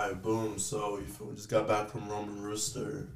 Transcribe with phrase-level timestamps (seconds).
[0.00, 0.58] Alright, boom.
[0.58, 3.06] So you feel we just got back from Roaming Rooster.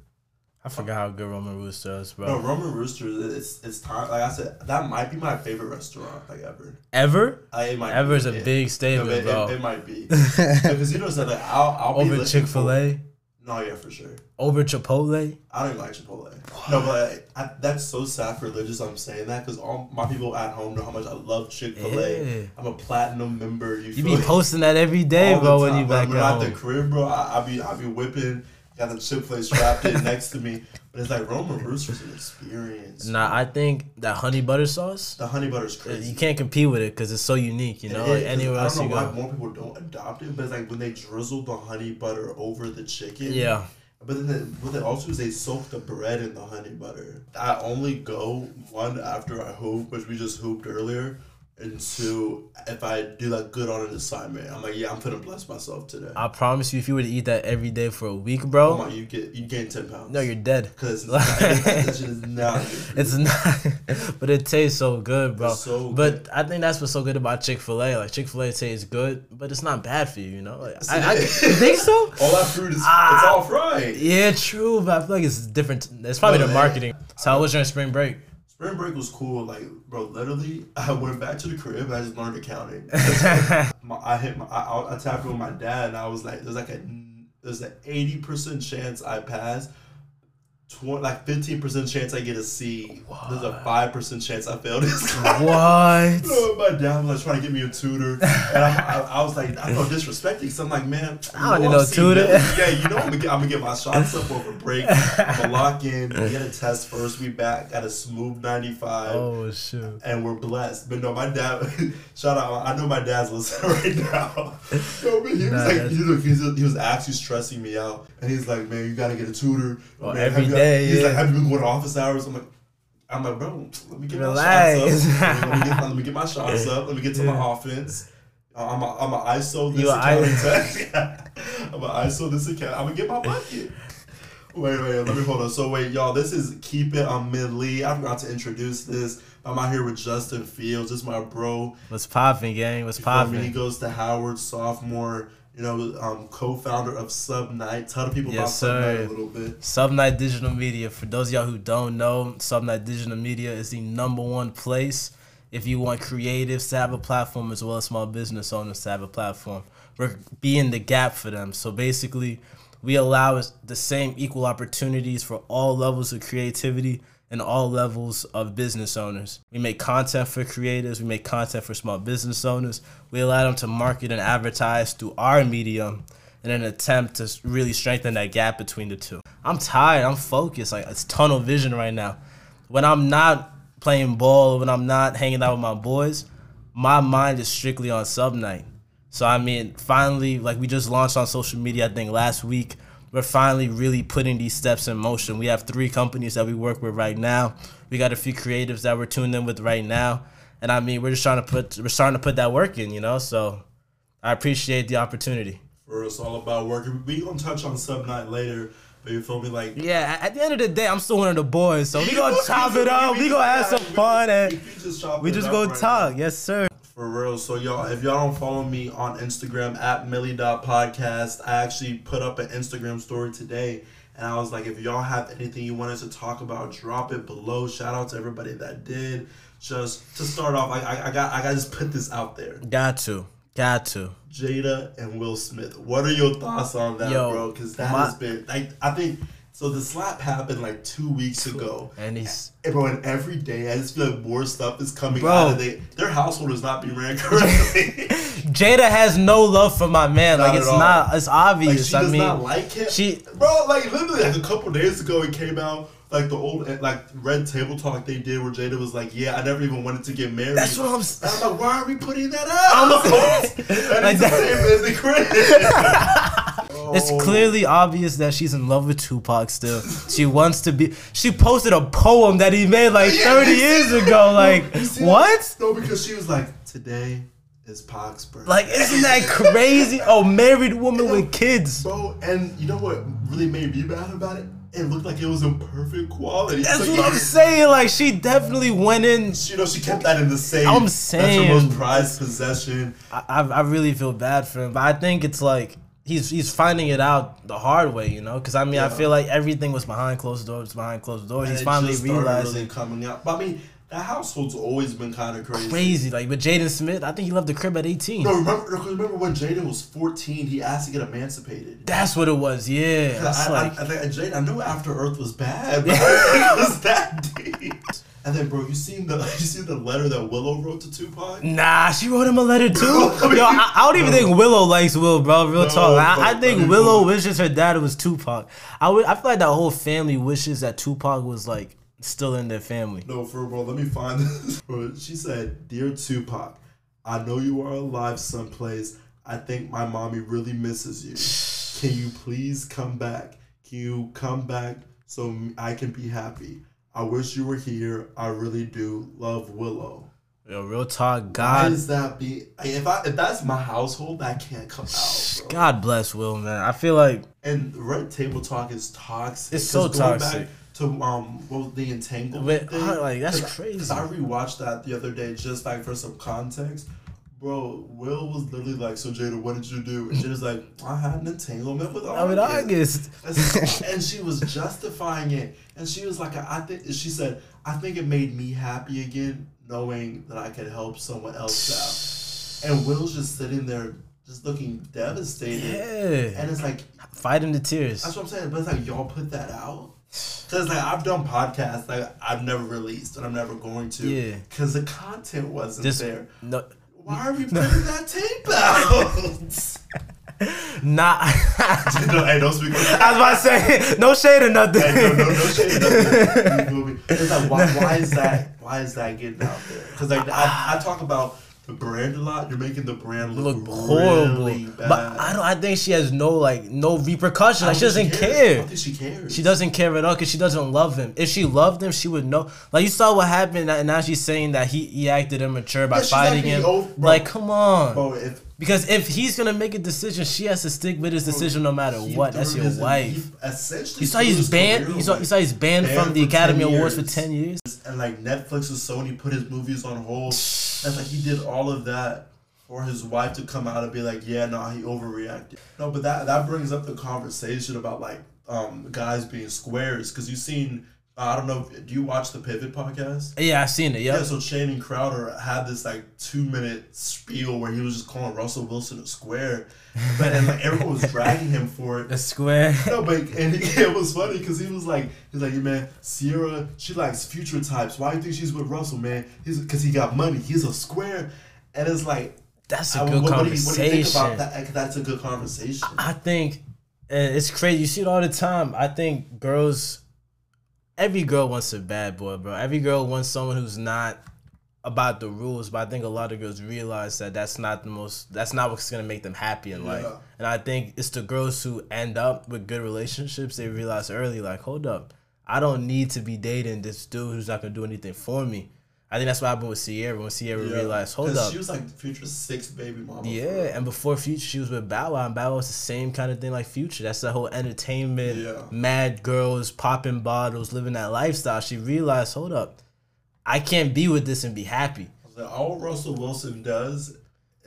[0.63, 2.27] I forgot how good Roaming Rooster is, bro.
[2.27, 3.07] No, Roaming Rooster.
[3.35, 4.09] It's it's time.
[4.09, 6.77] Like I said, that might be my favorite restaurant like ever.
[6.93, 7.47] Ever?
[7.51, 8.43] I, it might Ever be, is a yeah.
[8.43, 9.47] big No, statement, but it, bro.
[9.47, 11.35] it, it might be because you know something.
[11.35, 12.99] Like, I'll I'll Over Chick Fil A,
[13.47, 14.09] No, yeah, for sure.
[14.39, 15.37] over Chipotle.
[15.51, 16.31] I don't even like Chipotle.
[16.71, 18.79] No, but I, that's so sacrilegious.
[18.79, 21.77] I'm saying that because all my people at home know how much I love Chick
[21.77, 22.23] Fil A.
[22.41, 22.47] Yeah.
[22.57, 23.79] I'm a platinum member.
[23.79, 24.21] You, You be me?
[24.23, 27.45] posting that every day, bro, when you back when at the crib, bro, I, I
[27.45, 28.43] be I be whipping.
[28.77, 30.63] Got the Chick Fil A strapped in next to me,
[30.95, 33.05] but it's like Roaming Rooster's an experience.
[33.05, 36.09] Nah, I think that honey butter sauce, The honey butter's crazy.
[36.11, 38.05] you can't compete with it because it's so unique, you know?
[38.05, 39.11] is, Like anywhere I else don't you know why go.
[39.11, 42.69] more people don't adopt it, but it's like when they drizzle the honey butter over
[42.69, 43.33] the chicken.
[43.33, 43.65] Yeah.
[44.07, 47.23] But then the, what they also is they soak the bread in the honey butter.
[47.37, 51.19] I only go one after I hoop, which we just hooped earlier,
[51.57, 54.49] and two if I do like good on an assignment.
[54.51, 56.11] I'm like, yeah, I'm gonna bless myself today.
[56.15, 58.47] I promise you, if you were to eat that every day for a week, oh
[58.47, 60.11] bro, my, you get you gain ten pounds.
[60.11, 60.65] no, you're dead.
[60.75, 62.59] because that shit is not.
[62.97, 65.51] It's not, but it tastes so good, bro.
[65.51, 67.95] It's so but I think that's what's so good about Chick Fil A.
[67.97, 70.59] Like Chick Fil A tastes good, but it's not bad for you, you know.
[70.59, 71.93] Like, I, I, you think so?
[72.21, 73.15] all that fruit is Ah.
[73.15, 73.95] it's all fried.
[73.95, 75.87] Yeah, true, but I feel like it's different.
[76.03, 76.53] It's probably the man.
[76.53, 76.93] marketing.
[77.17, 78.17] So how was your spring break?
[78.55, 79.43] Spring break was cool.
[79.43, 82.89] Like, bro, literally, I went back to the crib and I just learned accounting.
[83.83, 86.55] my, I hit my, I, I tapped with my dad and I was like, there's
[86.55, 86.81] like a,
[87.43, 89.67] there's an eighty percent chance I pass.
[90.67, 93.03] Tw- like fifteen percent chance I get a C.
[93.29, 95.41] There's a five percent chance I fail this class.
[95.45, 96.25] What?
[96.35, 98.23] So my dad was like trying to get me a tutor, and
[98.63, 100.49] I'm, I, I was like, I felt disrespecting.
[100.49, 102.21] So I'm like, man, I don't need no tutor.
[102.57, 104.85] Yeah, you know I'm gonna get, I'm gonna get my shots up over break.
[104.89, 107.19] I'm gonna lock in, get a test first.
[107.19, 110.01] We back at a smooth 95 Oh shoot.
[110.03, 110.89] and we're blessed.
[110.89, 111.61] But no, my dad,
[112.15, 114.53] shout out, I know my dad's listening right now.
[115.03, 118.07] No, but he was like, he was, he, was, he was actually stressing me out.
[118.21, 119.79] And he's like, man, you gotta get a tutor.
[119.99, 121.07] Well, man, every day, He's yeah.
[121.07, 122.25] like, have you been going to office hours?
[122.25, 122.43] I'm like,
[123.09, 124.79] I'm like, bro, let me get Relax.
[124.79, 125.41] my shots up.
[125.49, 126.87] Let me get, let me get my shots up.
[126.87, 128.11] Let me get to my offense.
[128.55, 130.95] I'm a, I'm a ISO this You account.
[130.95, 131.29] I-
[131.73, 132.75] I'm a ISO this account.
[132.77, 133.71] I'm gonna get my bucket.
[134.55, 135.49] Wait, wait, let me hold on.
[135.49, 137.83] So wait, y'all, this is Keep It on Milli.
[137.83, 139.21] I forgot to introduce this.
[139.43, 140.89] I'm out here with Justin Fields.
[140.91, 141.75] This is my bro.
[141.89, 142.85] What's popping, gang?
[142.85, 143.43] What's popping?
[143.43, 145.29] He goes to Howard, sophomore.
[145.55, 147.57] You know, um, co-founder of Sub.
[147.87, 149.59] Tell the people Yes, about Subnite a little bit.
[149.61, 150.89] Subnite Digital Media.
[150.89, 155.11] For those of y'all who don't know, Subnite Digital Media is the number one place
[155.51, 158.89] if you want creatives to have a platform as well as small business owners to
[158.89, 159.63] have a platform.
[159.97, 161.53] We're being the gap for them.
[161.53, 162.41] So basically,
[162.83, 167.01] we allow the same equal opportunities for all levels of creativity
[167.31, 169.39] and all levels of business owners.
[169.51, 172.81] We make content for creatives, we make content for small business owners.
[173.11, 176.05] We allow them to market and advertise through our medium
[176.45, 179.19] in an attempt to really strengthen that gap between the two.
[179.43, 180.05] I'm tired.
[180.05, 180.71] I'm focused.
[180.71, 182.17] Like it's tunnel vision right now.
[182.67, 186.25] When I'm not playing ball, when I'm not hanging out with my boys,
[186.73, 188.63] my mind is strictly on Subnite.
[189.09, 191.85] So I mean, finally, like we just launched on social media.
[191.85, 192.75] I think last week.
[193.15, 195.37] We're finally really putting these steps in motion.
[195.37, 197.55] We have three companies that we work with right now.
[197.89, 200.25] We got a few creatives that we're tuned in with right now,
[200.61, 202.91] and I mean, we're just trying to put we're starting to put that work in,
[202.91, 203.17] you know.
[203.19, 203.63] So
[204.21, 205.61] I appreciate the opportunity.
[205.87, 207.05] For us, all about working.
[207.05, 208.73] We gonna touch on Subnite later,
[209.05, 209.47] but you feel me?
[209.47, 211.99] Like Yeah, at the end of the day, I'm still one of the boys, so
[211.99, 213.17] we gonna chop it up.
[213.17, 216.17] We gonna have some fun, and We just, chop we just up gonna right talk.
[216.17, 216.67] Yes, sir.
[216.95, 217.37] For real.
[217.37, 222.39] So y'all, if y'all don't follow me on Instagram at milli.podcast, I actually put up
[222.39, 223.83] an Instagram story today.
[224.15, 227.11] And I was like, if y'all have anything you want us to talk about, drop
[227.11, 227.67] it below.
[227.67, 229.27] Shout out to everybody that did.
[229.59, 232.37] Just to start off, I, I, I got I got to just put this out
[232.37, 232.59] there.
[232.69, 234.11] Got to, got to.
[234.31, 235.77] Jada and Will Smith.
[235.77, 237.51] What are your thoughts on that, Yo, bro?
[237.51, 239.19] Because that my- has been like I think
[239.55, 239.69] so.
[239.69, 241.91] The slap happened like two weeks ago.
[241.97, 245.21] And he's And bro, and every day I just feel like more stuff is coming
[245.21, 245.31] Bro.
[245.31, 248.07] out of they, their household is not being ran correctly.
[248.51, 250.37] Jada has no love for my man.
[250.39, 251.13] Not Like it's not.
[251.15, 251.87] It's like obvious.
[251.87, 252.87] she I does mean, not like him.
[252.89, 256.67] she- bro, like literally like a couple days ago it came out like the old
[256.81, 260.03] like red table talk they did where Jada was like, yeah, I never even wanted
[260.05, 260.57] to get married.
[260.57, 261.43] That's what I'm And saying.
[261.43, 263.03] I'm like, why are we putting that out?
[263.03, 264.99] that Like is the that- same as
[266.29, 266.45] the.
[266.93, 269.81] It's clearly obvious that she's in love with Tupac still.
[269.81, 270.93] She wants to be.
[271.13, 274.31] She posted a poem that he made like 30 you years ago.
[274.33, 274.63] Like,
[274.99, 275.41] what?
[275.41, 275.55] that?
[275.59, 277.23] No, because she was like, today
[277.65, 278.49] is Pac's birthday.
[278.49, 279.99] Like, isn't that crazy?
[280.05, 281.81] Oh, married woman with kids.
[281.83, 284.45] Bro, and you know what really made me mad about it?
[284.77, 286.63] It looked like it was in perfect quality.
[286.63, 287.69] That's what I'm saying.
[287.69, 289.33] Like, she definitely went in.
[289.45, 290.67] You know, she kept that in the safe.
[290.67, 291.47] I'm That's saying.
[291.47, 292.93] her most prized possession.
[293.11, 296.53] I, I I really feel bad for him, but I think it's like he's he's
[296.53, 298.39] finding it out the hard way, you know.
[298.39, 301.49] Because I mean, I feel like everything was behind closed doors, behind closed doors.
[301.49, 303.23] And he's finally realizing really coming out.
[303.23, 305.69] But I mean, that household's always been kind of crazy.
[305.69, 306.09] crazy.
[306.09, 308.23] Like, with Jaden Smith, I think he left the crib at eighteen.
[308.23, 311.85] No, remember, remember when Jaden was 14, he asked to get emancipated.
[311.85, 312.67] That's what it was.
[312.67, 315.93] Yeah, that's I, like I, I, think Jaden, I knew After Earth was bad, but
[315.99, 317.73] it was that deep.
[318.25, 321.43] And then, bro, you seen the you seen the letter that Willow wrote to Tupac?
[321.43, 322.85] Nah, she wrote him a letter too.
[322.85, 324.17] Yo, I mean, I, I don't even no.
[324.17, 325.45] think Willow likes Will, bro.
[325.45, 325.99] Real No, talk.
[325.99, 328.49] I, I think Willow wishes her dad was Tupac.
[328.81, 332.47] I would, I feel like that whole family wishes that Tupac was like still in
[332.47, 333.03] their family.
[333.07, 334.61] No, for real, let me find this.
[334.97, 336.59] She said, "Dear Tupac,
[337.03, 338.97] I know you are alive someplace.
[339.25, 341.15] I think my mommy really misses you.
[341.81, 343.37] Can you please come back?
[343.67, 346.61] Can you come back so I can be happy?
[346.93, 348.09] I wish you were here.
[348.15, 349.11] I really do.
[349.17, 350.09] Love Willow."
[350.47, 351.23] Yo, real talk.
[351.23, 352.43] Why God, is that be?
[352.63, 355.37] If I if that's my household, that can't come out.
[355.39, 355.47] Bro.
[355.47, 356.61] God bless Will, man.
[356.61, 359.55] I feel like And red table talk is toxic.
[359.55, 360.41] It's so toxic.
[360.41, 362.87] Back to um, what was the entanglement But, thing?
[363.01, 363.79] like, that's 'Cause- crazy.
[363.79, 366.87] 'cause I rewatched that the other day just like for some context.
[367.39, 370.95] Bro, Will was literally like, "So Jada, what did you do?" And Jada's like, "I
[370.99, 373.81] had an entanglement with August." I mean, August." August.
[373.91, 377.97] and she was justifying it, and she was like, "I think," she said, "I think
[377.97, 383.13] it made me happy again, knowing that I could help someone else out." And Will's
[383.13, 383.93] just sitting there,
[384.25, 386.81] just looking devastated, Yeah, and it's like,
[387.13, 388.01] fighting the tears.
[388.01, 388.49] that's what I'm saying.
[388.49, 389.91] But it's like y'all put that out.
[390.11, 394.07] Cause like I've done podcasts like I've never released and I'm never going to.
[394.07, 394.35] Yeah.
[394.55, 396.27] Cause the content wasn't This there.
[396.41, 396.63] no,
[397.03, 399.73] Why are we putting that tape out?
[400.83, 401.25] not.
[402.07, 402.73] no, hey, don't speak.
[402.75, 404.81] I was about to say no shade or nothing.
[404.81, 405.71] Hey, no, no, no shade.
[405.71, 406.59] or nothing.
[406.59, 406.99] You feel me?
[407.09, 408.49] It's like why, why is that?
[408.59, 409.83] Why is that getting out there?
[409.91, 411.37] Because like I, I talk about
[411.67, 412.49] the brand a lot.
[412.49, 414.45] You're making the brand look, look horrible.
[414.45, 414.87] really bad.
[414.89, 415.41] But I don't.
[415.43, 417.67] I think she has no like no repercussions.
[417.67, 418.13] Like she doesn't.
[418.13, 418.55] I care.
[418.57, 419.33] don't think she cares.
[419.35, 421.13] She doesn't care at all because she doesn't love him.
[421.15, 422.49] If she loved him, she would know.
[422.71, 425.99] Like you saw what happened, and now she's saying that he, he acted immature by
[425.99, 426.61] Yeah, fighting him.
[426.61, 426.87] bro.
[426.97, 427.93] like, come on.
[427.95, 431.25] Bro, if Because if he's gonna make a decision, she has to stick with his
[431.25, 432.33] decision no matter what.
[432.33, 433.31] That's your wife.
[433.43, 434.87] essentially, You saw he's banned.
[434.95, 437.59] You saw, you saw he's banned, Banned from the Academy Awards for ten years.
[437.85, 440.35] and like Netflix and Sony put his movies on hold.
[440.85, 442.27] That's like he did all of that
[442.67, 445.57] for his wife to come out and be like, yeah, no, he overreacted.
[445.79, 450.29] No, but that that brings up the conversation about like um guys being squares because
[450.29, 450.85] you've seen.
[451.17, 451.65] I don't know.
[451.85, 453.39] Do you watch the Pivot podcast?
[453.39, 454.01] Yeah, I've seen it.
[454.01, 454.25] Yeah, Yep.
[454.25, 458.65] so Channing Crowder had this like two minute spiel where he was just calling Russell
[458.65, 459.67] Wilson a square,
[460.17, 462.09] but and like everyone was dragging him for it.
[462.09, 462.75] The square.
[462.87, 465.87] No, but and he, it was funny because he was like, he's like, yeah, man,
[466.03, 467.97] Ciara, she likes future types.
[467.97, 469.25] Why do you think she's with Russell, man?
[469.45, 470.39] He's because he got money.
[470.39, 471.31] He's a square,
[471.73, 472.35] and it's like,
[472.67, 474.21] That's a I- good what, what do you, what do you think conversation.
[474.21, 474.53] about that?
[474.53, 475.87] Like, That's a good conversation.
[475.97, 476.61] I think
[477.09, 477.79] and it's crazy.
[477.79, 478.75] You see it all the time.
[478.75, 479.99] I think girls,
[480.97, 482.53] every girl wants a bad boy, bro.
[482.53, 484.17] Every girl wants someone who's not
[484.83, 485.69] about the rules.
[485.69, 488.31] But I think a lot of girls realize that that's not the most.
[488.31, 490.03] That's not what's gonna make them happy in life.
[490.03, 490.17] Yeah.
[490.37, 493.57] And I think it's the girls who end up with good relationships.
[493.57, 495.13] They realize early, like, hold up,
[495.47, 498.71] I don't need to be dating this dude who's not gonna do anything for me.
[499.11, 500.73] I think that's what happened with Ciara when Ciara Yeah.
[500.75, 503.27] realized, hold up, She was like Future's sixth baby mama.
[503.27, 506.11] yeah, and before Future, she was with Bow Wow, and Bow Wow was the same
[506.11, 507.03] kind of thing like Future.
[507.03, 508.63] That's the whole entertainment, Yeah.
[508.71, 511.61] mad girls, popping bottles, living that lifestyle.
[511.61, 512.81] She realized, hold up,
[513.45, 515.07] I can't be with this and be happy.
[515.37, 517.15] Like, all Russell Wilson does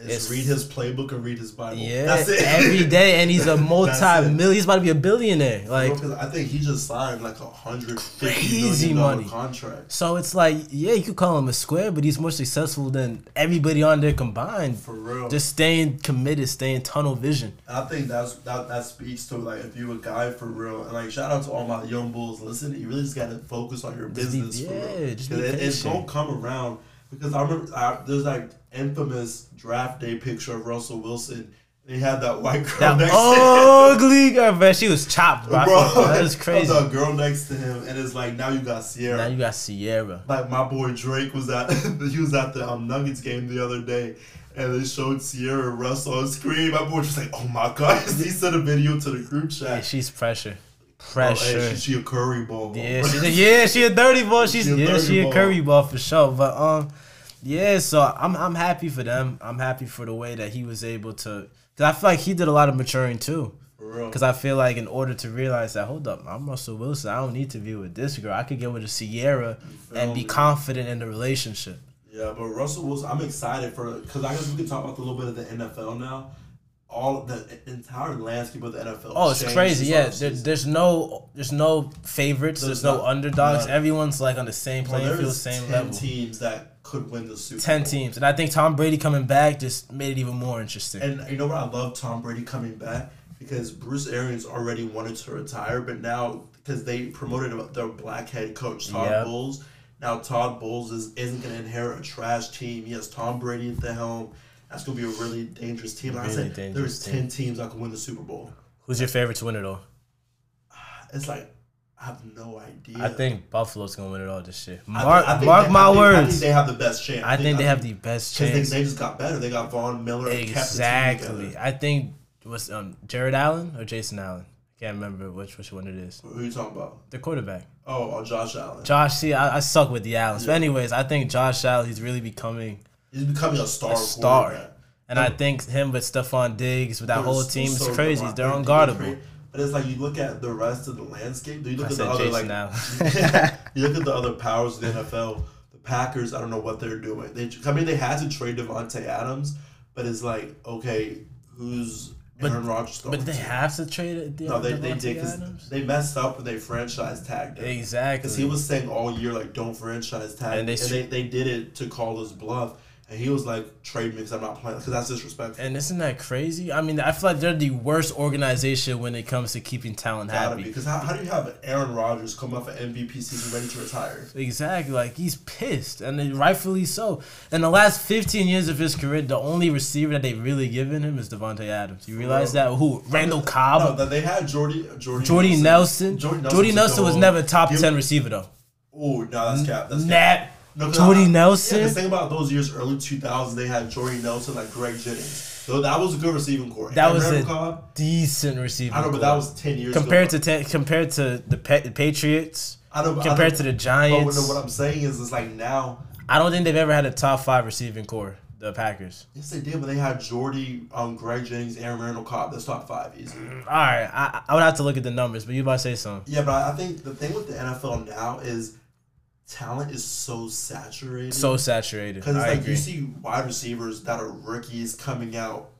[0.00, 1.76] It's- read his playbook and read his Bible.
[1.78, 2.40] Yeah, That's it.
[2.42, 4.54] every day, and he's a multi-million.
[4.54, 5.64] He's about to be a billionaire.
[5.68, 9.24] Like, I think he just signed like a hundred Crazy money.
[9.24, 9.90] contract.
[9.92, 13.24] so it's like, yeah, you could call him a square, but he's more successful than
[13.34, 14.78] everybody on there combined.
[14.78, 15.28] For real.
[15.28, 17.54] Just staying committed, staying tunnel vision.
[17.68, 20.92] I think that's that that speaks to like if you a guy for real and
[20.92, 22.40] like shout out to all my young bulls.
[22.40, 24.66] Listen, you really just gotta focus on your Just be- business.
[24.66, 25.14] for yeah, real.
[25.14, 26.78] just be it, it's gonna come around
[27.10, 31.54] because I remember I, there's like infamous draft day picture of Russell Wilson.
[31.86, 34.74] And he had that white girl That next to ugly girl, man.
[34.74, 35.64] She was chopped, bro.
[35.64, 36.66] Bro, that is crazy.
[36.70, 39.16] That girl next to him, and it's like now you got Ciara.
[39.16, 40.22] Now you got Ciara.
[40.28, 41.72] like my boy Drake was at
[42.10, 44.16] he was at the um, Nuggets game the other day,
[44.54, 46.72] and they showed Ciara and Russ on screen.
[46.72, 49.50] My boy was just like, "Oh my god!" he sent a video to the group
[49.58, 49.84] Yeah, chat.
[49.86, 50.58] she's pressure.
[51.00, 51.60] Oh, Pressure.
[51.60, 52.76] hey, she, she a curry ball.
[52.76, 54.46] yeah, she, yeah, she a dirty ball.
[54.52, 56.32] She's She yeah, she a curry ball for sure.
[56.32, 56.88] But um,
[57.42, 57.78] yeah.
[57.78, 59.38] So I'm I'm happy for them.
[59.40, 61.48] I'm happy for the way that he was able to.
[61.76, 63.54] Cause I feel like he did a lot of maturing too.
[63.78, 64.10] for real.
[64.10, 67.10] Cause I feel like in order to realize that, hold up, I'm Russell Wilson.
[67.10, 68.34] I don't need to be with this girl.
[68.34, 69.58] I could get with a Ciara
[69.94, 70.26] and be me?
[70.26, 71.78] confident in the relationship.
[72.10, 75.00] Yeah, but Russell Wilson, I'm excited for because I guess we can talk about a
[75.00, 76.32] little bit of the NFL now.
[76.90, 79.12] All the entire landscape of the NFL.
[79.14, 79.86] Oh, it's crazy.
[79.86, 82.62] Yeah, there, there's no there's no favorites.
[82.62, 83.66] There's, There's no not- underdogs.
[83.66, 85.92] Everyone's like on the same Well, playing field, there's same ten level.
[85.92, 87.90] teams that could win the Super Ten Bowl.
[87.90, 91.02] teams, and I think Tom Brady coming back just made it even more interesting.
[91.02, 91.58] And you know what?
[91.58, 96.44] I love Tom Brady coming back because Bruce Arians already wanted to retire, but now
[96.64, 99.24] because they promoted their black head coach Todd Yep.
[99.26, 99.64] Bowles,
[100.00, 102.86] now Todd Bowles is isn't going to inherit a trash team.
[102.86, 104.32] He has Tom Brady at the helm.
[104.70, 106.14] That's going to be a really dangerous team.
[106.14, 108.52] Like I said, there's ten teams that can win the Super Bowl.
[108.82, 109.80] Who's your favorite to win it all?
[111.14, 111.50] It's like
[112.00, 113.02] I have no idea.
[113.04, 114.80] I think Buffalo's gonna win it all this year.
[114.88, 116.28] I Mark, think- I think mark they- my I think, I words.
[116.30, 117.24] think they have the best chance.
[117.24, 118.70] I think they have the best chance.
[118.70, 119.38] they, they just got better.
[119.38, 120.28] They got Von Miller.
[120.30, 121.56] and kept the Exactly.
[121.56, 122.12] I think
[122.44, 124.46] was um Jared Allen or Jason Allen.
[124.78, 126.20] Can't remember which which one it is.
[126.24, 127.10] Who are you talking about?
[127.10, 127.66] The quarterback.
[127.86, 128.84] Oh, oh Josh Allen.
[128.84, 130.46] Josh, see, I, I suck with the Allens.
[130.46, 132.78] But anyways, I think Josh Allen, he's really becoming
[133.12, 133.92] He's becoming a star.
[133.92, 134.70] a star.
[135.08, 138.24] And I think him with Stefon Diggs, with that whole so- team, is so crazy.
[138.26, 138.36] good.
[138.36, 139.18] They're unguardable.
[139.50, 141.64] But it's like you look at the rest of the landscape.
[141.66, 143.58] You look I at the other Jason like Allen.
[143.74, 145.42] you look at the other powers of the NFL.
[145.72, 147.32] The Packers, I don't know what they're doing.
[147.32, 149.56] They, I mean, they had to trade Davante Adams,
[149.94, 151.18] but it's like, okay,
[151.56, 153.00] who's But- Aaron Rodgers?
[153.00, 154.40] But they have to trade it.
[154.40, 157.64] no, they, they did because they messed up when they franchise tagged him.
[157.64, 158.18] Exactly.
[158.18, 160.58] Because he was saying all year, like, don't franchise tag.
[160.58, 162.74] And And they they, they, did it to call his bluff.
[163.10, 164.78] And he was like, trade me because I'm not playing.
[164.80, 165.64] Because that's disrespectful.
[165.64, 166.70] And isn't that crazy?
[166.70, 170.30] I mean, I feel like they're the worst organization when it comes to keeping talent
[170.30, 170.64] Gotta happy.
[170.64, 173.80] Because how, how do you have Aaron Rodgers come off an MVP season ready to
[173.80, 174.26] retire?
[174.34, 174.92] Exactly.
[174.92, 177.22] Like he's pissed, and rightfully so.
[177.50, 181.02] In the last 15 years of his career, the only receiver that they've really given
[181.02, 182.06] him is Davante Adams.
[182.06, 182.74] You realize that?
[182.74, 183.02] Who?
[183.08, 186.18] Randall No, Cobb, that they had Jordy Jordy, Jordy Nelson.
[186.18, 188.46] Jordy Jordy Nelson was never top He- 10 receiver though.
[188.92, 189.88] Oh, no, that's cap.
[189.88, 190.10] That's cap.
[190.10, 190.50] Nat.
[190.78, 191.78] No, Jordy I- Nelson?
[191.78, 195.24] Yeah, 'cause think about those years, early 2000s, they had Jordy Nelson, like Greg Jennings.
[195.66, 196.90] So that was a good receiving corps.
[196.92, 198.94] That And was a Cobb, decent receiving.
[198.94, 200.38] I know, but that was 10 years compared ago.
[200.38, 202.78] to ten, compared to the, Pa- the Patriots.
[202.92, 204.38] I know, but I compared know- to the But Giants.
[204.38, 207.10] what, what I'm saying is, it's like now, I don't think they've ever had a
[207.10, 208.36] top five receiving corps.
[208.60, 209.26] The Packers.
[209.34, 212.50] yes, they did, but they had Jordy, um, Greg Jennings, Aaron Randall Cobb.
[212.50, 213.36] That's top five easy.
[213.38, 215.78] All right, I, I would have to look at the numbers, but you about to
[215.78, 216.24] say something.
[216.34, 218.77] Yeah, but I I think the thing with the NFL now is
[219.48, 221.34] talent is so saturated.
[221.34, 222.16] So saturated.
[222.16, 222.70] Because like agree.
[222.72, 225.70] you see wide receivers that are rookies coming out,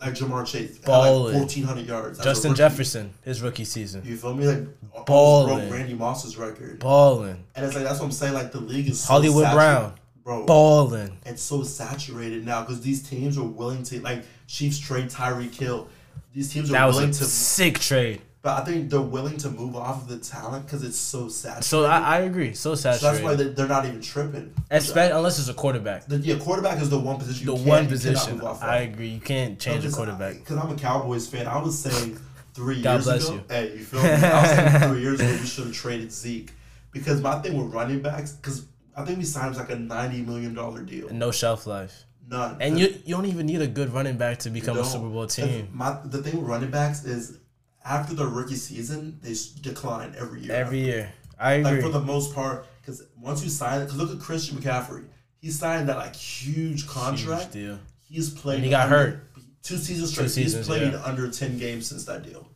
[0.00, 1.34] like Ja'Marr Chase, at like Balling.
[1.36, 2.18] fourteen hundred yards.
[2.18, 2.54] Justin.
[2.54, 4.46] Jefferson, his rookie season, You feel me?
[4.46, 5.58] Like Balling.
[5.68, 7.44] broke Randy Moss's record, balling.
[7.54, 8.34] and it's like that's what I'm saying.
[8.34, 10.46] Like the league is so Hollywood Brown, bro.
[10.46, 11.18] balling.
[11.26, 15.88] It's so saturated now because these teams are willing to like Chiefs trade Tyreek Hill.
[16.34, 18.20] These teams are That willing to, sick trade.
[18.46, 21.64] But I think they're willing to move off of the talent because it's so saturated.
[21.64, 22.54] So I, I agree.
[22.54, 24.54] So So that's why they, they're not even tripping.
[24.70, 26.06] Espe- unless it's a quarterback.
[26.06, 27.46] The, yeah, quarterback is the one position.
[27.46, 28.40] The one position.
[28.62, 29.08] I agree.
[29.08, 30.34] You can't change a quarterback.
[30.34, 31.48] Because I'm a Cowboys fan.
[31.48, 32.20] I was saying
[32.54, 33.34] three God years bless ago.
[33.34, 33.44] you.
[33.48, 34.10] Hey, you feel me?
[34.10, 36.52] I was saying three years ago we should have traded Zeke.
[36.92, 38.64] Because my thing with running backs, because
[38.96, 41.08] I think we signed like a ninety million dollar deal.
[41.08, 42.04] And no shelf life.
[42.28, 42.58] None.
[42.60, 44.84] And you you don't even need a good running back to become a.
[44.84, 45.68] Super Bowl team.
[45.72, 47.40] My the thing with running backs is
[47.86, 50.52] after the rookie season they decline every year.
[50.52, 51.12] Every year.
[51.38, 51.82] I like agree.
[51.82, 55.04] for the most part, because once you sign it, look at Christian McCaffrey,
[55.40, 57.52] he signed that like huge Huge contract.
[57.52, 57.78] deal.
[58.02, 58.56] He's played.
[58.56, 59.22] And he got under- hurt.
[59.62, 60.30] Two seasons straight.
[60.30, 61.02] seasons, He's played yeah.
[61.04, 62.48] under ten games since that deal.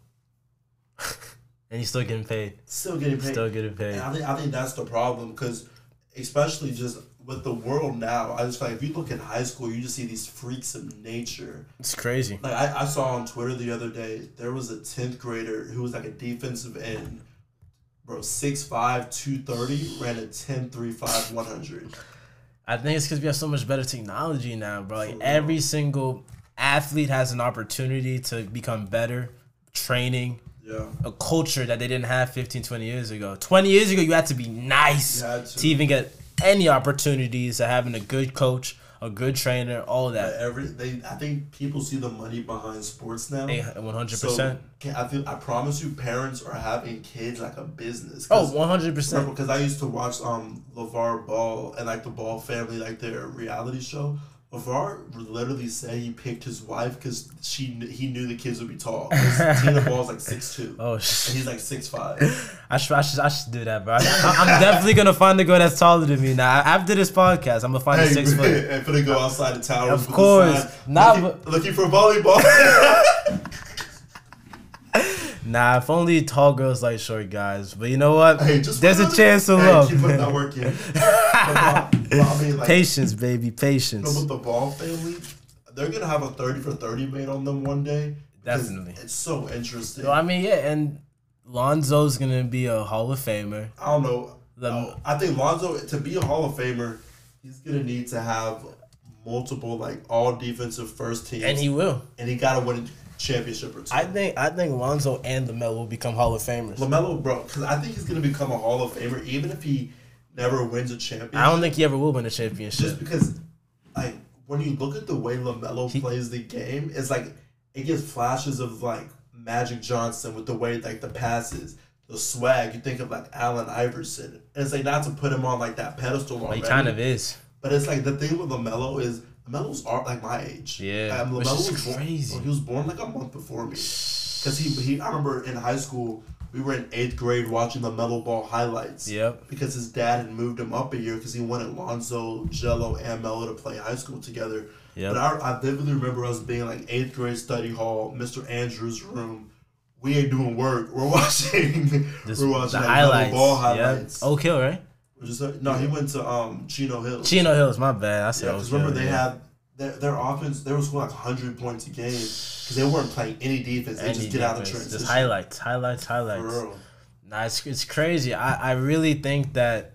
[1.72, 2.54] And he's still getting paid.
[2.64, 3.30] Still getting paid.
[3.30, 3.92] Still getting paid.
[3.92, 5.68] And I think I think that's the problem because,
[6.16, 9.42] especially just with the world now, I just feel like if you look at high
[9.42, 11.66] school, you just see these freaks of nature.
[11.78, 12.38] It's crazy.
[12.42, 15.82] Like I, I saw on Twitter the other day, there was a tenth grader who
[15.82, 17.20] was like a defensive end,
[18.04, 21.94] bro, 6'5", 230, ran a 10 3 5 100.
[22.66, 24.98] I think it's because we have so much better technology now, bro.
[24.98, 26.24] Like every single
[26.56, 29.30] athlete has an opportunity to become better,
[29.72, 30.86] training, Yeah.
[31.04, 33.36] a culture that they didn't have 15, 20 years ago.
[33.38, 35.44] 20 years ago, you had to be nice to.
[35.58, 40.14] to even get any opportunities of having a good coach, a good trainer, all But
[40.14, 40.40] that.
[40.40, 43.46] every they, I think people see the money behind sports now.
[43.46, 44.08] 100%.
[44.16, 44.56] So
[44.96, 48.26] I feel I promise you, parents are having kids like a business.
[48.30, 49.30] oh, 100%.
[49.30, 53.26] because I used to watch um LaVar Ball and like the Ball family, like their
[53.26, 54.18] reality show.
[54.52, 58.74] Would literally said he picked his wife because she he knew the kids would be
[58.76, 59.08] tall.
[59.62, 61.36] Tina Ball's like six two, Oh, and shit.
[61.36, 62.18] he's like six five.
[62.68, 63.94] I should, I should, I should do that, bro.
[64.00, 66.50] I, I'm definitely gonna find a girl that's taller than me now.
[66.62, 68.46] After this podcast, I'm gonna find a Hey, six foot.
[68.46, 69.92] and finna go outside the tower.
[69.92, 70.66] Of course.
[70.88, 72.42] Nah, looking, but- looking for volleyball.
[75.46, 77.74] Nah, if only tall girls like short guys.
[77.74, 78.40] But you know what?
[78.40, 79.88] hey, just There's a chance to hey, love.
[79.90, 80.72] Keep putting that work in.
[82.10, 84.16] But, I mean, like, patience, baby, patience.
[84.16, 85.16] with the Ball family,
[85.74, 88.16] they're gonna have a thirty for thirty made on them one day.
[88.44, 88.94] Definitely.
[89.00, 90.04] it's so interesting.
[90.04, 90.98] So I mean, yeah, and
[91.46, 93.68] Lonzo's gonna be a Hall of Famer.
[93.80, 94.36] I don't know.
[94.56, 96.98] The- I think Lonzo to be a Hall of Famer,
[97.42, 98.64] he's gonna need to have
[99.26, 102.02] multiple like all defensive first teams, And he will.
[102.18, 103.94] and he gotta win a championship or two.
[103.94, 106.76] I think I think Lonzo and Lamelo will become Hall of Famers.
[106.78, 109.92] Lamelo, bro, because I think he's gonna become a Hall of Famer even if he
[110.36, 111.36] never wins a championship.
[111.36, 112.80] I don't think he ever will win a championship.
[112.80, 113.38] just because,
[113.96, 114.14] like,
[114.46, 117.32] when you look at the way Lamelo He- plays the game, it's like
[117.74, 121.76] it gives flashes of like Magic Johnson with the way like the passes,
[122.08, 122.74] the swag.
[122.74, 125.76] You think of like Allen Iverson, and it's like not to put him on like
[125.76, 126.62] that pedestal Well, already.
[126.62, 127.36] he kind of is.
[127.60, 130.80] But it's like the thing with Lamelo is Lamelo's are like my age.
[130.80, 132.38] Yeah, um, which Lamelo is was born, crazy.
[132.40, 133.72] He was born like a month before me.
[134.42, 136.22] Cause he he I remember in high school
[136.52, 139.08] we were in eighth grade watching the Melo Ball highlights.
[139.10, 139.48] Yep.
[139.48, 143.22] Because his dad had moved him up a year because he wanted Lonzo, Gelo, and
[143.22, 144.66] Melo to play high school together.
[144.96, 145.14] Yep.
[145.14, 148.48] But I, I vividly remember us being like eighth grade study hall, Mr.
[148.50, 149.50] Andrews' room.
[150.02, 150.90] We ain't doing work.
[150.92, 151.88] We're watching.
[152.26, 153.32] This, we're watching the like, highlights.
[153.32, 153.84] Melo Ball Yep.
[153.86, 154.22] highlights.
[154.22, 154.80] Oak Hill, right?
[155.22, 155.54] You say?
[155.60, 157.28] No, he went to um Chino Hills.
[157.28, 157.78] Chino Hills.
[157.78, 158.24] My bad.
[158.24, 158.78] I said Yeah, Oak because Hill.
[158.80, 159.28] remember they yeah.
[159.30, 159.40] had
[159.80, 160.62] their, their offense.
[160.62, 163.98] They were scoring like hundred points a game because they weren't playing any defense.
[164.00, 164.70] They Any just get out of defense.
[164.70, 164.98] transition.
[165.00, 166.42] Just highlights, highlights, For highlights.
[166.44, 166.78] real.
[167.26, 168.34] Nah, it's, it's crazy.
[168.34, 169.94] I, I really think that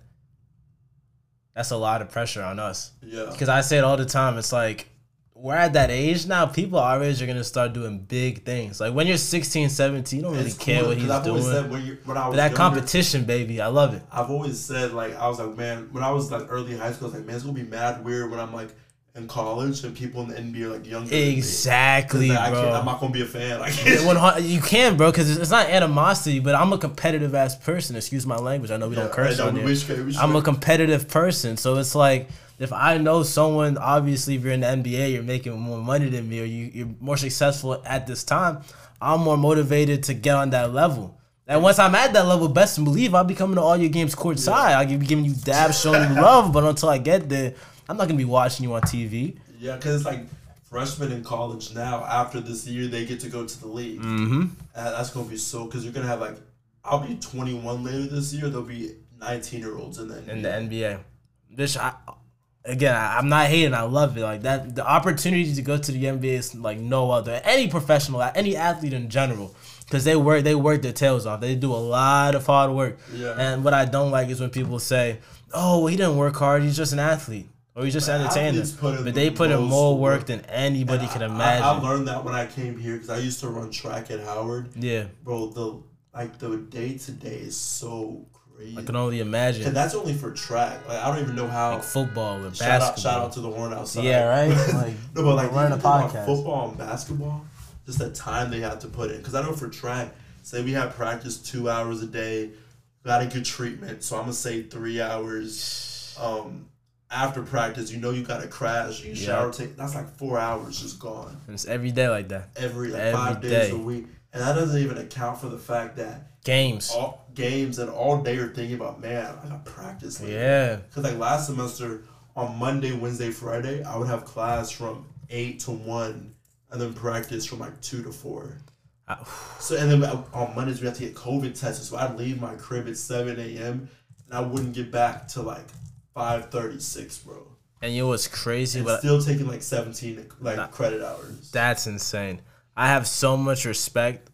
[1.53, 2.91] that's a lot of pressure on us.
[3.01, 3.27] Yeah.
[3.31, 4.37] Because I say it all the time.
[4.37, 4.87] It's like
[5.33, 6.45] we're at that age now.
[6.47, 8.79] People our age are gonna start doing big things.
[8.79, 11.43] Like when you're 16, 17, you don't really It's care cool, what he's I've doing.
[11.43, 14.01] said when, you, when I was But that younger, competition, baby, I love it.
[14.11, 17.07] I've always said like I was like man when I was like early high school
[17.07, 18.69] I was like man it's gonna be mad weird when I'm like
[19.15, 21.09] in college and people in the NBA are like younger.
[21.09, 21.35] than me.
[21.35, 23.61] 'Cause, Exactly, like, I I'm not gonna be a fan.
[23.61, 24.43] I can't.
[24.43, 27.95] You can, bro, because it's not animosity, but I'm a competitive ass person.
[27.95, 28.71] Excuse my language.
[28.71, 29.75] I know we don't curse right, on here.
[29.75, 32.27] Should, I'm a competitive person, so it's like
[32.59, 36.27] if I know someone, obviously, if you're in the NBA, you're making more money than
[36.27, 38.59] me, or you, you're more successful at this time.
[39.01, 41.17] I'm more motivated to get on that level.
[41.47, 44.15] And once I'm at that level, best believe I'll be coming to all your games
[44.15, 44.73] courtside.
[44.75, 46.51] I'll be giving you dabs, showing you love.
[46.51, 47.53] But until I get there,
[47.87, 49.37] I'm not gonna be watching you on TV.
[49.59, 50.25] Yeah, because it's like
[50.69, 52.03] freshmen in college now.
[52.03, 54.01] After this year, they get to go to the league.
[54.01, 54.41] Mm-hmm.
[54.41, 56.37] And that's gonna be so because you're gonna have like
[56.83, 58.49] I'll be 21 later this year.
[58.49, 60.29] There'll be 19 year olds in the NBA.
[60.29, 60.99] in the NBA.
[61.51, 61.93] This I,
[62.63, 63.73] again, I, I'm not hating.
[63.73, 64.21] I love it.
[64.21, 67.41] Like that, the opportunity to go to the NBA is like no other.
[67.43, 71.41] Any professional, any athlete in general, because they work, they work their tails off.
[71.41, 72.99] They do a lot of hard work.
[73.13, 73.35] Yeah.
[73.37, 75.19] And what I don't like is when people say,
[75.53, 76.63] "Oh, well, he didn't work hard.
[76.63, 80.25] He's just an athlete." Or he's just But put but they put in more work.
[80.27, 81.63] than anybody And I- imagine.
[81.65, 84.21] I, I learned that when I came here because I used to run track at
[84.21, 84.69] Howard.
[84.75, 85.81] yeah, Bro, the
[86.13, 88.77] like the day to day is so crazy.
[88.77, 89.65] I can only imagine.
[89.67, 90.87] and that's only for track.
[90.87, 91.73] Like I don't even know how.
[91.73, 93.11] like football or shout out, basketball.
[93.13, 94.05] shout out to the horn outside.
[94.05, 94.49] Yeah, right?
[94.73, 96.25] Like, no, but like running a podcast.
[96.25, 97.45] football and basketball,
[97.85, 99.17] just the time they have to put in.
[99.17, 102.51] Because I know for track, say we have practice two hours a day,
[103.03, 104.01] got to good treatment.
[104.01, 106.17] So I'm gonna say three hours.
[106.17, 106.67] Um,
[107.15, 109.03] after practice, you know you got to crash.
[109.03, 109.25] You Yeah.
[109.25, 109.75] shower, take.
[109.77, 112.49] That's like four hours just gone And it's every day like that.
[112.57, 115.95] every like Every five days a week, and that doesn't even account for the fact
[115.97, 116.91] that Games.
[116.91, 120.21] all games and all day are thinking about man, I got practice.
[120.21, 120.33] later.
[120.33, 120.75] Yeah.
[120.77, 122.03] Because like last semester,
[122.35, 126.33] on Monday, Wednesday, Friday, I would have class from eight to one,
[126.71, 128.57] and then practice from like two to four.
[129.07, 131.85] Ah, I- So and then uh, on Mondays we have to get COVID tested.
[131.85, 133.87] So I'd leave my crib at seven a.m.
[134.27, 135.65] and I wouldn't get back to like
[136.15, 137.47] five thirty six, bro.
[137.81, 138.79] And you know what's crazy?
[138.79, 141.51] And But still taking like seventeen like credit hours.
[141.51, 142.41] That's insane.
[142.75, 144.31] I have so much respect.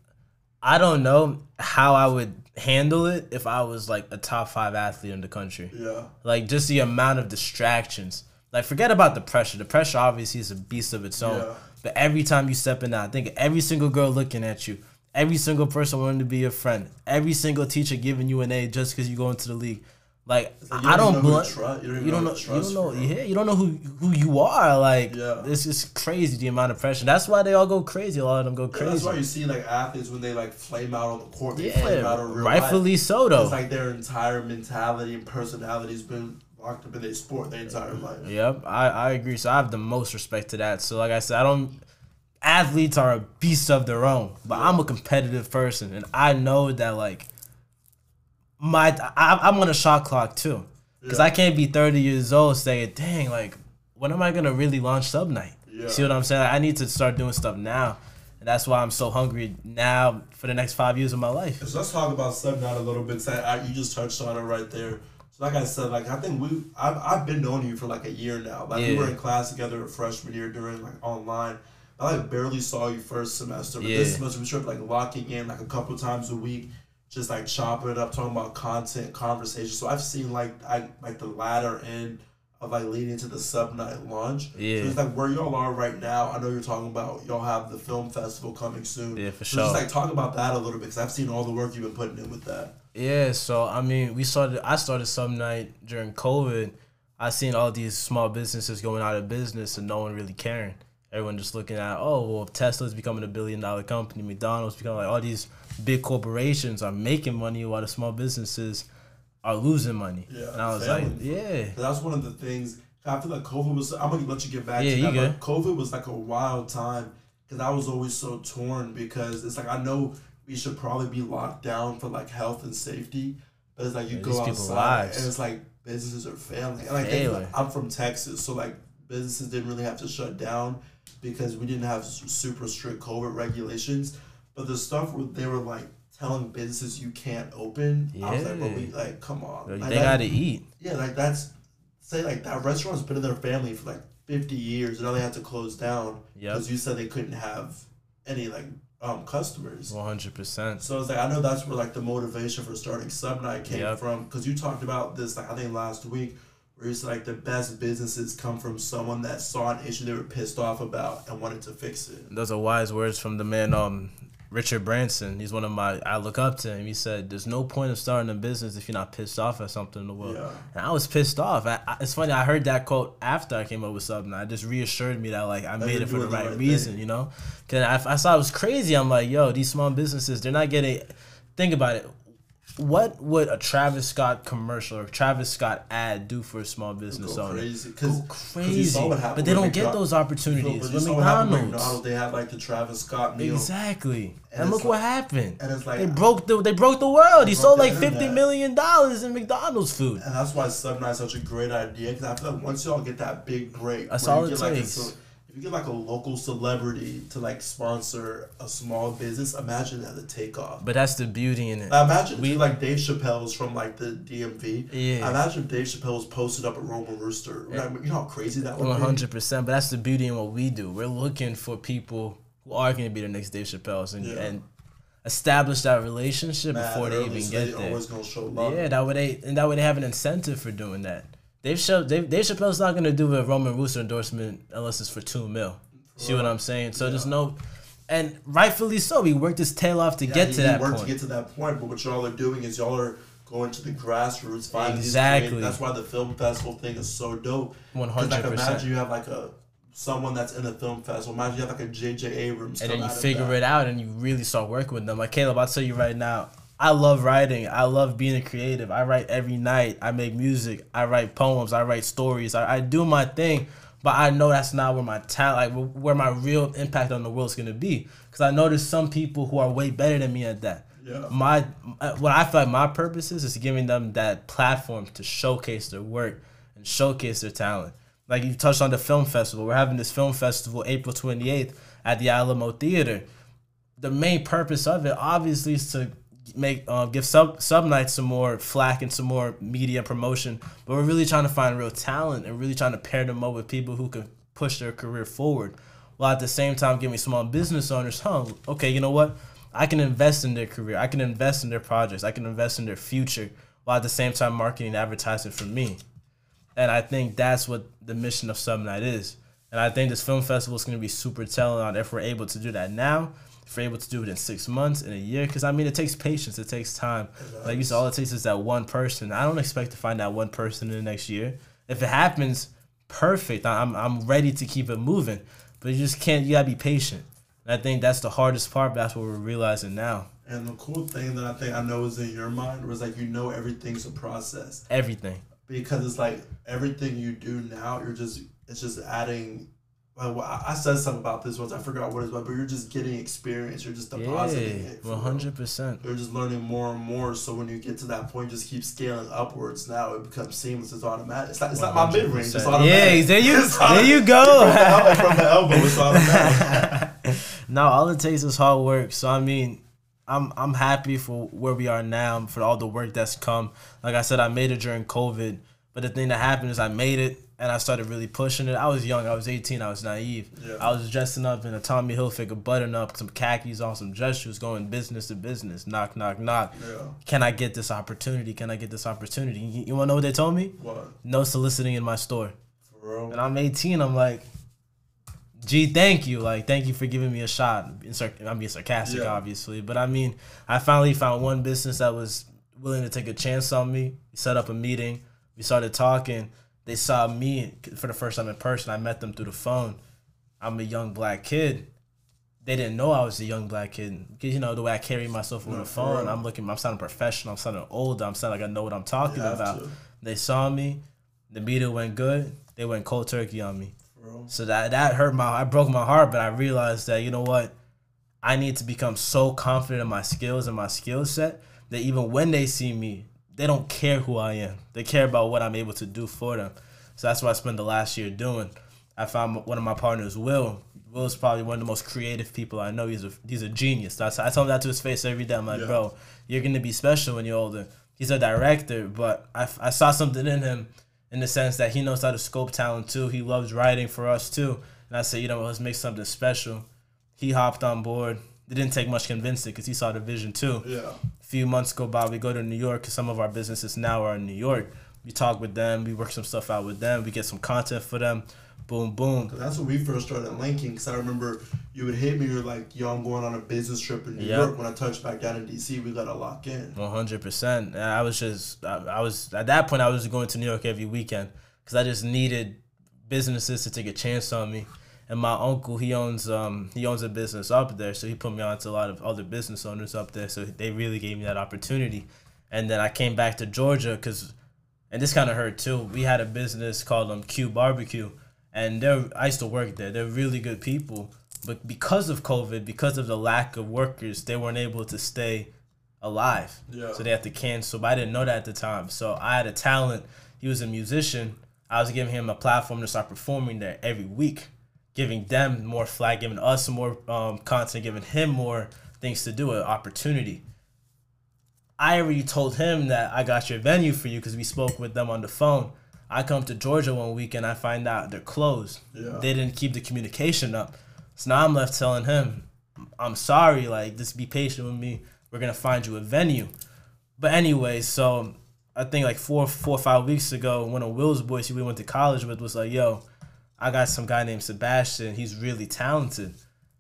[0.63, 4.75] I don't know how I would handle it if I was like a top five
[4.75, 5.69] athlete in the country.
[5.73, 6.03] Yeah.
[6.23, 8.23] Like just the amount of distractions.
[8.53, 9.57] Like forget about the pressure.
[9.57, 11.39] The pressure obviously is a beast of its own.
[11.39, 11.53] Yeah.
[11.83, 14.77] But every time you step in, I think every single girl looking at you,
[15.15, 18.67] every single person wanting to be your friend, every single teacher giving you an A
[18.67, 19.83] just because you go into the league.
[20.27, 21.83] Like, like you I don't don't bl- trust.
[21.83, 22.35] You don't you don't know.
[22.35, 22.91] You don't know.
[22.93, 23.65] Yeah, you don't know who
[23.99, 24.77] who you are.
[24.79, 25.41] Like, Yeah.
[25.45, 27.05] it's just crazy the amount of pressure.
[27.05, 28.19] That's why they all go crazy.
[28.19, 30.53] A lot of them go Yeah, that's why you see like athletes when they like
[30.53, 32.99] flame out on the court, they flame out Yeah, real rightfully life.
[33.01, 33.41] so though.
[33.43, 37.61] It's like their entire mentality and personality has been locked up in their sport their
[37.61, 38.19] entire life.
[38.27, 39.37] Yep, I, I agree.
[39.37, 40.81] So I have the most respect to that.
[40.81, 41.81] So like I said, I don't.
[42.43, 46.71] Athletes are a beast of their own, but I'm a competitive person, and I know
[46.71, 47.27] that like
[48.61, 50.63] my I, I'm on a shot clock too,
[51.01, 51.25] because Yeah.
[51.25, 53.57] I can't be 30 years old saying, "Dang, like
[53.95, 55.87] when am I gonna really launch Subnite?" Yeah.
[55.87, 56.41] See what I'm saying?
[56.43, 57.97] I need to start doing stuff now,
[58.39, 61.65] and that's why I'm so hungry now for the next five years of my life.
[61.67, 63.27] So let's talk about Subnite a little bit.
[63.27, 64.99] I, I, you just touched on it right there.
[65.31, 68.05] So like I said, like I think we I've, I've been knowing you for like
[68.05, 68.67] a year now.
[68.69, 71.57] Like we were in class together freshman year during like online.
[71.99, 74.15] I like barely saw you first semester, but this Yeah.
[74.17, 76.69] semester we started like locking in like a couple times a week,
[77.11, 79.69] just like chopping it up, talking about content, conversation.
[79.69, 82.19] So I've seen like I like the latter end
[82.61, 84.49] of like leading to the Subnite launch.
[84.57, 84.81] Yeah.
[84.81, 86.31] So it's like where y'all are right now.
[86.31, 89.17] I know you're talking about y'all have the film festival coming soon.
[89.17, 91.43] Yeah, for So just like talk about that a little bit because I've seen all
[91.43, 92.75] the work you've been putting in with that.
[92.93, 94.65] Yeah, so I mean, we started.
[94.65, 96.71] I started sub night during COVID.
[97.19, 100.75] I seen all these small businesses going out of business and no one really caring.
[101.11, 104.23] Everyone just looking at, oh, well, Tesla's becoming a billion dollar company.
[104.23, 105.47] McDonald's becoming like all these
[105.83, 108.85] big corporations are making money while the small businesses
[109.43, 110.25] are losing money.
[110.31, 111.17] Yeah, and I was failing.
[111.17, 112.77] like, yeah, That's one of the things.
[113.05, 113.91] I feel like COVID was.
[113.93, 115.39] I'm gonna let you get back Yeah, to that.
[115.39, 117.11] But COVID was like a wild time
[117.47, 120.13] because I was always so torn because it's like I know
[120.47, 123.35] we should probably be locked down for like health and safety,
[123.75, 126.79] but it's like you Yeah, go outside and it's like businesses are failing.
[126.81, 127.43] And like think Failing.
[127.43, 128.75] about- I'm from Texas, so like
[129.07, 130.79] businesses didn't really have to shut down
[131.21, 134.17] because we didn't have super strict COVID regulations.
[134.55, 135.85] But the stuff where they were like
[136.17, 139.89] telling businesses you can't open, I was like, well, we like come on, they Like,
[139.91, 140.63] that- gotta eat.
[140.79, 141.51] yeah, like that's
[142.01, 145.21] say like that restaurant's been in their family for like fifty years, and now they
[145.21, 147.75] had to close down Yep, because you said they couldn't have
[148.27, 148.65] any like
[149.01, 149.91] um customers.
[149.91, 150.81] one hundred percent.
[150.81, 153.99] So it's like I know that's where like the motivation for starting Subnite came Yep.
[153.99, 156.35] from because you talked about this like I think last week
[156.81, 160.23] where said like the best businesses come from someone that saw an issue they were
[160.23, 162.33] pissed off about and wanted to fix it.
[162.33, 164.09] Those are wise words from the man, um,
[164.49, 165.39] Richard Branson.
[165.39, 166.01] He's one of my.
[166.05, 166.85] I look up to him.
[166.87, 169.69] He said, "There's no point of starting a business if you're not pissed off at
[169.69, 170.49] something in the world." Yeah.
[170.73, 171.67] And I was pissed off.
[171.67, 172.31] I, I, it's funny.
[172.31, 174.33] I heard that quote after I came up with something.
[174.33, 176.97] I just reassured me that like I made it for the right, right reason.
[176.97, 177.29] You know,
[177.67, 178.95] because I, I saw it was crazy.
[178.95, 181.01] I'm like, yo, these small businesses, they're not getting.
[181.55, 182.09] Think about it.
[182.81, 187.35] What would a Travis Scott commercial or Travis Scott ad do for a small business
[187.35, 187.59] Go owner?
[187.59, 188.99] crazy Go crazy.
[189.09, 191.71] But they don't get those opportunities you what McDonald's.
[191.71, 192.01] McDonald's.
[192.03, 193.53] They had like the Travis Scott meal.
[193.53, 194.35] Exactly.
[194.51, 195.57] And And, look what happened.
[195.61, 197.47] And it's like They broke the they broke the world.
[197.47, 198.33] He sold like fifty internet.
[198.33, 200.21] million dollars in McDonald's food.
[200.25, 203.01] And that's why Subnite is such a great idea because I feel like once y'all
[203.01, 204.89] get that big break, That's all it like takes.
[204.89, 205.15] ce-
[205.51, 210.15] if you get like a local celebrity to like sponsor a small business, imagine that
[210.15, 210.85] the takeoff.
[210.85, 211.89] But that's the beauty in it.
[211.89, 214.87] Now imagine We- like Dave Chappelle's from like the DMV.
[214.93, 215.29] Yeah.
[215.29, 217.65] Imagine if Dave Chappelle's posted up a Roaming Rooster.
[217.69, 219.03] Like, you know how crazy that would One be.
[219.03, 219.65] hundred percent.
[219.65, 220.89] But that's the beauty in what we do.
[220.89, 224.35] We're looking for people who are going to be the next Dave Chappelle's and, Yeah.
[224.39, 224.63] and
[225.25, 227.87] establish that relationship Mad before they even get they there.
[227.89, 228.73] always gonna show love.
[228.73, 231.25] Yeah, that way they and that way they have an incentive for doing that.
[231.63, 235.47] Chappelle, Dave, Dave Chappelle's not gonna do a Roaming Rooster endorsement unless it's for two
[235.47, 235.77] mil.
[236.17, 236.93] See what I'm saying?
[236.93, 237.55] So there's no,
[238.09, 239.23] and rightfully so.
[239.23, 241.07] He worked his tail off to Yeah, get he- to he that worked point.
[241.07, 241.79] to get to that point.
[241.79, 245.59] But what y'all are doing is y'all are going to the grassroots, finding Exactly.
[245.61, 247.75] That's why the film festival thing is so dope.
[247.95, 248.29] 100%.
[248.31, 249.49] Like imagine you have like a
[249.93, 251.33] someone that's in the film festival.
[251.33, 252.27] Imagine you have like a J.J.
[252.33, 252.81] Abrams.
[252.81, 255.17] and then you figure it out and you really start working with them.
[255.17, 256.49] Like Caleb, I'll tell you right now,
[256.81, 257.67] I love writing.
[257.67, 258.89] I love being a creative.
[258.89, 259.99] I write every night.
[260.01, 260.83] I make music.
[260.95, 261.73] I write poems.
[261.73, 262.55] I write stories.
[262.55, 263.67] I, I do my thing,
[264.01, 267.29] but I know that's not where my talent, like where my real impact on the
[267.29, 268.07] world is gonna be.
[268.25, 270.87] Because I know there's some people who are way better than me at that.
[271.03, 271.27] Yeah.
[271.29, 271.67] My
[271.99, 275.89] uh, what I feel like my purpose is is giving them that platform to showcase
[275.89, 276.41] their work
[276.75, 277.93] and showcase their talent.
[278.27, 279.67] Like you touched on the film festival.
[279.67, 283.21] We're having this film festival April 28th at the Alamo Theater.
[283.99, 286.11] The main purpose of it obviously is to
[286.55, 290.59] make uh, give sub Subnites some more flack and some more media promotion.
[290.85, 293.53] But we're really trying to find real talent and really trying to pair them up
[293.53, 295.75] with people who can push their career forward,
[296.17, 298.45] while at the same time giving small business owners, huh?
[298.67, 299.37] Okay, you know what?
[299.73, 300.97] I can invest in their career.
[300.97, 302.23] I can invest in their projects.
[302.23, 303.49] I can invest in their future,
[303.83, 305.97] while at the same time marketing and advertising for me.
[306.75, 309.37] And I think that's what the mission of Subnite is.
[309.71, 312.19] And I think this film festival is going to be super telling on if we're
[312.19, 313.31] able to do that now,
[313.71, 315.47] if we're able to do it in six months, in a year.
[315.47, 317.29] Because I mean, it takes patience, it takes time.
[317.65, 319.31] Like you said, all it takes is that one person.
[319.31, 321.57] I don't expect to find that one person in the next year.
[321.87, 322.67] If it happens,
[323.07, 323.65] perfect.
[323.65, 325.39] I'm I'm ready to keep it moving.
[325.79, 326.45] But you just can't.
[326.45, 327.23] You gotta be patient.
[327.65, 328.93] And I think that's the hardest part.
[328.93, 330.27] But that's what we're realizing now.
[330.47, 333.17] And the cool thing that I think I know is in your mind was like
[333.17, 335.41] you know everything's a process Everything.
[335.67, 339.69] because it's like everything you do now you're just it's just adding.
[340.19, 341.71] I said something about this once.
[341.71, 343.83] I forgot what it's about, but you're just getting experience.
[343.83, 345.01] You're just depositing Yeah, it.
[345.03, 346.01] for hundred percent.
[346.03, 347.33] You're just learning more and more.
[347.33, 349.89] So when you get to that point, just keep scaling upwards.
[349.89, 350.91] Now it becomes seamless.
[350.93, 351.51] It's automatic.
[351.51, 351.71] It's not.
[351.71, 352.47] it's like my mid range.
[352.53, 352.87] It's automatic.
[352.87, 354.65] Yeah, there you It's there you From go.
[354.67, 357.35] the from the elbow, it's automatic.
[357.69, 359.13] no, all it takes is hard work.
[359.13, 359.81] So I mean,
[360.27, 363.71] I'm I'm happy for where we are now, for all the work that's come.
[364.03, 365.57] Like I said, I made it during COVID,
[365.93, 368.73] but the thing that happened is I made it and I started really pushing it.
[368.73, 370.49] I was young, I was 18, I was naive.
[370.65, 370.77] Yeah.
[370.81, 374.39] I was dressing up in a Tommy Hilfiger button up, some khakis on, some dress
[374.39, 376.73] shoes, going business to business, knock, knock, knock.
[376.87, 377.07] Yeah.
[377.25, 378.53] Can I get this opportunity?
[378.53, 379.59] Can I get this opportunity?
[379.59, 380.71] You, you want to know what they told me?
[380.81, 381.07] What?
[381.23, 382.51] No soliciting in my store.
[382.99, 383.31] For real?
[383.31, 384.01] And I'm 18.
[384.01, 384.41] I'm like,
[385.65, 386.39] gee, thank you.
[386.39, 387.85] Like, thank you for giving me a shot.
[387.85, 389.33] I'm being sarcastic, Yeah.
[389.33, 389.81] obviously.
[389.81, 390.35] But I mean,
[390.67, 392.45] I finally found one business that was
[392.79, 394.15] willing to take a chance on me.
[394.33, 395.21] Set up a meeting.
[395.61, 396.49] We started talking.
[396.85, 398.91] They saw me for the first time in person.
[398.91, 399.93] I met them through the phone.
[400.59, 401.85] I'm a young black kid.
[402.65, 404.97] They didn't know I was a young black kid because you know the way I
[404.97, 406.27] carry myself on No, the phone.
[406.27, 406.67] I'm looking.
[406.67, 407.51] I'm sounding professional.
[407.51, 408.25] I'm sounding older.
[408.25, 409.81] I'm sounding like I know what I'm talking about.
[409.83, 409.89] to.
[410.23, 411.03] They saw me.
[411.51, 412.55] The meeting went good.
[412.73, 413.93] They went cold turkey on me.
[414.47, 417.43] So that that hurt my I broke my heart, but I realized that you know
[417.43, 417.71] what?
[418.41, 422.31] I need to become so confident in my skills and my skill set that even
[422.31, 423.27] when they see me,
[423.61, 424.75] they don't care who I am.
[424.93, 426.71] They care about what I'm able to do for them.
[427.15, 428.71] So that's what I spent the last year doing.
[429.15, 430.81] I found one of my partners, Will.
[431.11, 433.05] Will's probably one of the most creative people I know.
[433.05, 434.15] He's a he's a genius.
[434.15, 435.53] That's I tell him that to his face every day.
[435.53, 435.85] I'm like, Yeah.
[435.85, 436.13] bro,
[436.47, 437.85] you're gonna be special when you're older.
[438.15, 440.87] He's a director, but I, I saw something in him
[441.31, 443.27] in the sense that he knows how to scope talent too.
[443.27, 444.79] He loves writing for us too.
[445.09, 446.83] And I said, you know, let's make something special.
[447.35, 448.37] He hopped on board.
[448.69, 450.81] It didn't take much convincing because he saw the vision too.
[450.85, 451.11] Yeah.
[451.51, 454.23] Few months go by, we go to New York because some of our businesses now
[454.23, 454.93] are in New York.
[455.25, 458.03] We talk with them, we work some stuff out with them, we get some content
[458.03, 458.43] for them.
[458.87, 459.51] Boom, boom.
[459.53, 460.95] That's when we first started linking.
[460.95, 461.61] Cause I remember
[461.93, 462.45] you would hit me.
[462.45, 464.59] You're like, "Yo, I'm going on a business trip in New Yeah.
[464.59, 466.93] York." When I touched back down in DC, we gotta lock in.
[466.95, 467.97] One hundred percent.
[467.97, 470.01] I was just, I, I was at that point.
[470.01, 471.49] I was going to New York every weekend
[471.83, 472.81] because I just needed
[473.27, 474.85] businesses to take a chance on me.
[475.31, 478.51] And my uncle, he owns, um, he owns a business up there, so he put
[478.53, 480.49] me on to a lot of other business owners up there.
[480.49, 482.27] So they really gave me that opportunity.
[482.69, 484.53] And then I came back to Georgia because,
[485.09, 485.99] and this kind of hurt too.
[485.99, 488.29] We had a business called um Q Barbecue,
[488.73, 490.11] and they're I used to work there.
[490.11, 491.31] They're really good people,
[491.65, 495.69] but because of COVID, because of the lack of workers, they weren't able to stay
[496.21, 496.77] alive.
[496.91, 497.13] Yeah.
[497.13, 497.99] So they had to cancel.
[497.99, 499.07] But I didn't know that at the time.
[499.07, 500.25] So I had a talent.
[500.59, 501.55] He was a musician.
[501.89, 504.67] I was giving him a platform to start performing there every week,
[505.13, 509.71] giving them more flag, giving us more um, content, giving him more things to do,
[509.71, 510.63] an opportunity.
[511.99, 515.13] I already told him that I got your venue for you because we spoke with
[515.13, 515.91] them on the phone.
[516.29, 518.99] I come to Georgia one week and I find out they're closed.
[519.13, 519.37] Yeah.
[519.41, 520.95] They didn't keep the communication up.
[521.35, 522.63] So now I'm left telling him,
[523.19, 525.21] I'm sorry, like, just be patient with me.
[525.51, 526.69] We're gonna find you a venue.
[527.37, 528.55] But anyway, so
[528.95, 531.83] I think like four, four or five weeks ago, one of Will's boys who we
[531.83, 533.23] went to college with was like, "Yo,
[533.81, 535.35] I got some guy named Sebastian.
[535.35, 536.53] He's really talented."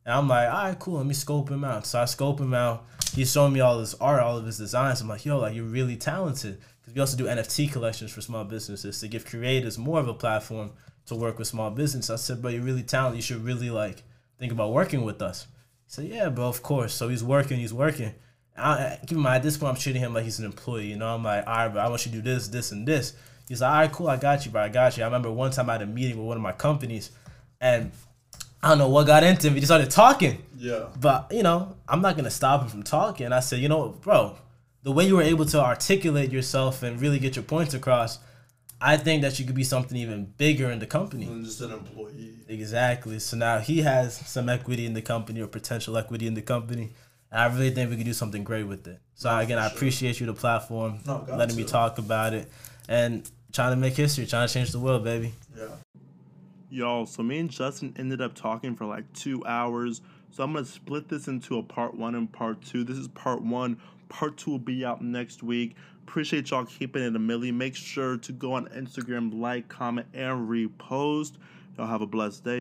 [0.05, 0.97] And I'm like, "All right, cool.
[0.97, 2.85] Let me scope him out." So I scope him out.
[3.13, 4.99] He's showing me all his art, all of his designs.
[4.99, 8.43] I'm like, "Yo, like you're really talented." Because we also do NFT collections for small
[8.43, 10.71] businesses to give creators more of a platform
[11.05, 12.09] to work with small business.
[12.09, 13.17] I said, "Bro, you're really talented.
[13.17, 14.03] You should really like
[14.39, 15.47] think about working with us."
[15.85, 17.59] He said, "Yeah, bro, of course." So he's working.
[17.59, 18.13] He's working.
[18.57, 20.87] I, keep in mind, at this point, I'm treating him like he's an employee.
[20.87, 22.87] You know, I'm like, all right, bro, I want you to do this, this, and
[22.87, 23.13] this.
[23.51, 25.03] He's like, all right, cool, I got you, bro, I got you.
[25.03, 27.11] I remember one time I had a meeting with one of my companies,
[27.59, 27.91] and
[28.63, 29.55] I don't know what got into him.
[29.55, 30.85] He just started talking, Yeah.
[30.99, 33.33] but you know, I'm not gonna stop him from talking.
[33.33, 34.37] I said, you know, bro,
[34.83, 38.19] the way you were able to articulate yourself and really get your points across,
[38.79, 41.25] I think that you could be something even bigger in the company.
[41.25, 42.35] And just an employee.
[42.47, 43.19] Exactly.
[43.19, 46.93] So now he has some equity in the company or potential equity in the company.
[47.31, 48.99] And I really think we could do something great with it.
[49.13, 49.75] So again, I sure.
[49.75, 52.49] appreciate you the platform, No, letting me talk about it,
[52.89, 55.33] and trying to make history, trying to change the world, baby.
[55.55, 55.65] Yeah.
[56.69, 60.01] Y'all, so me and Justin ended up talking for like two hours.
[60.29, 62.85] So I'm gonna split this into a part one and part two.
[62.85, 63.77] This is part one.
[64.07, 65.75] Part two will be out next week.
[66.07, 67.53] Appreciate y'all keeping it a milli.
[67.53, 71.33] Make sure to go on Instagram, like, comment, and repost.
[71.77, 72.60] Y'all have a blessed day.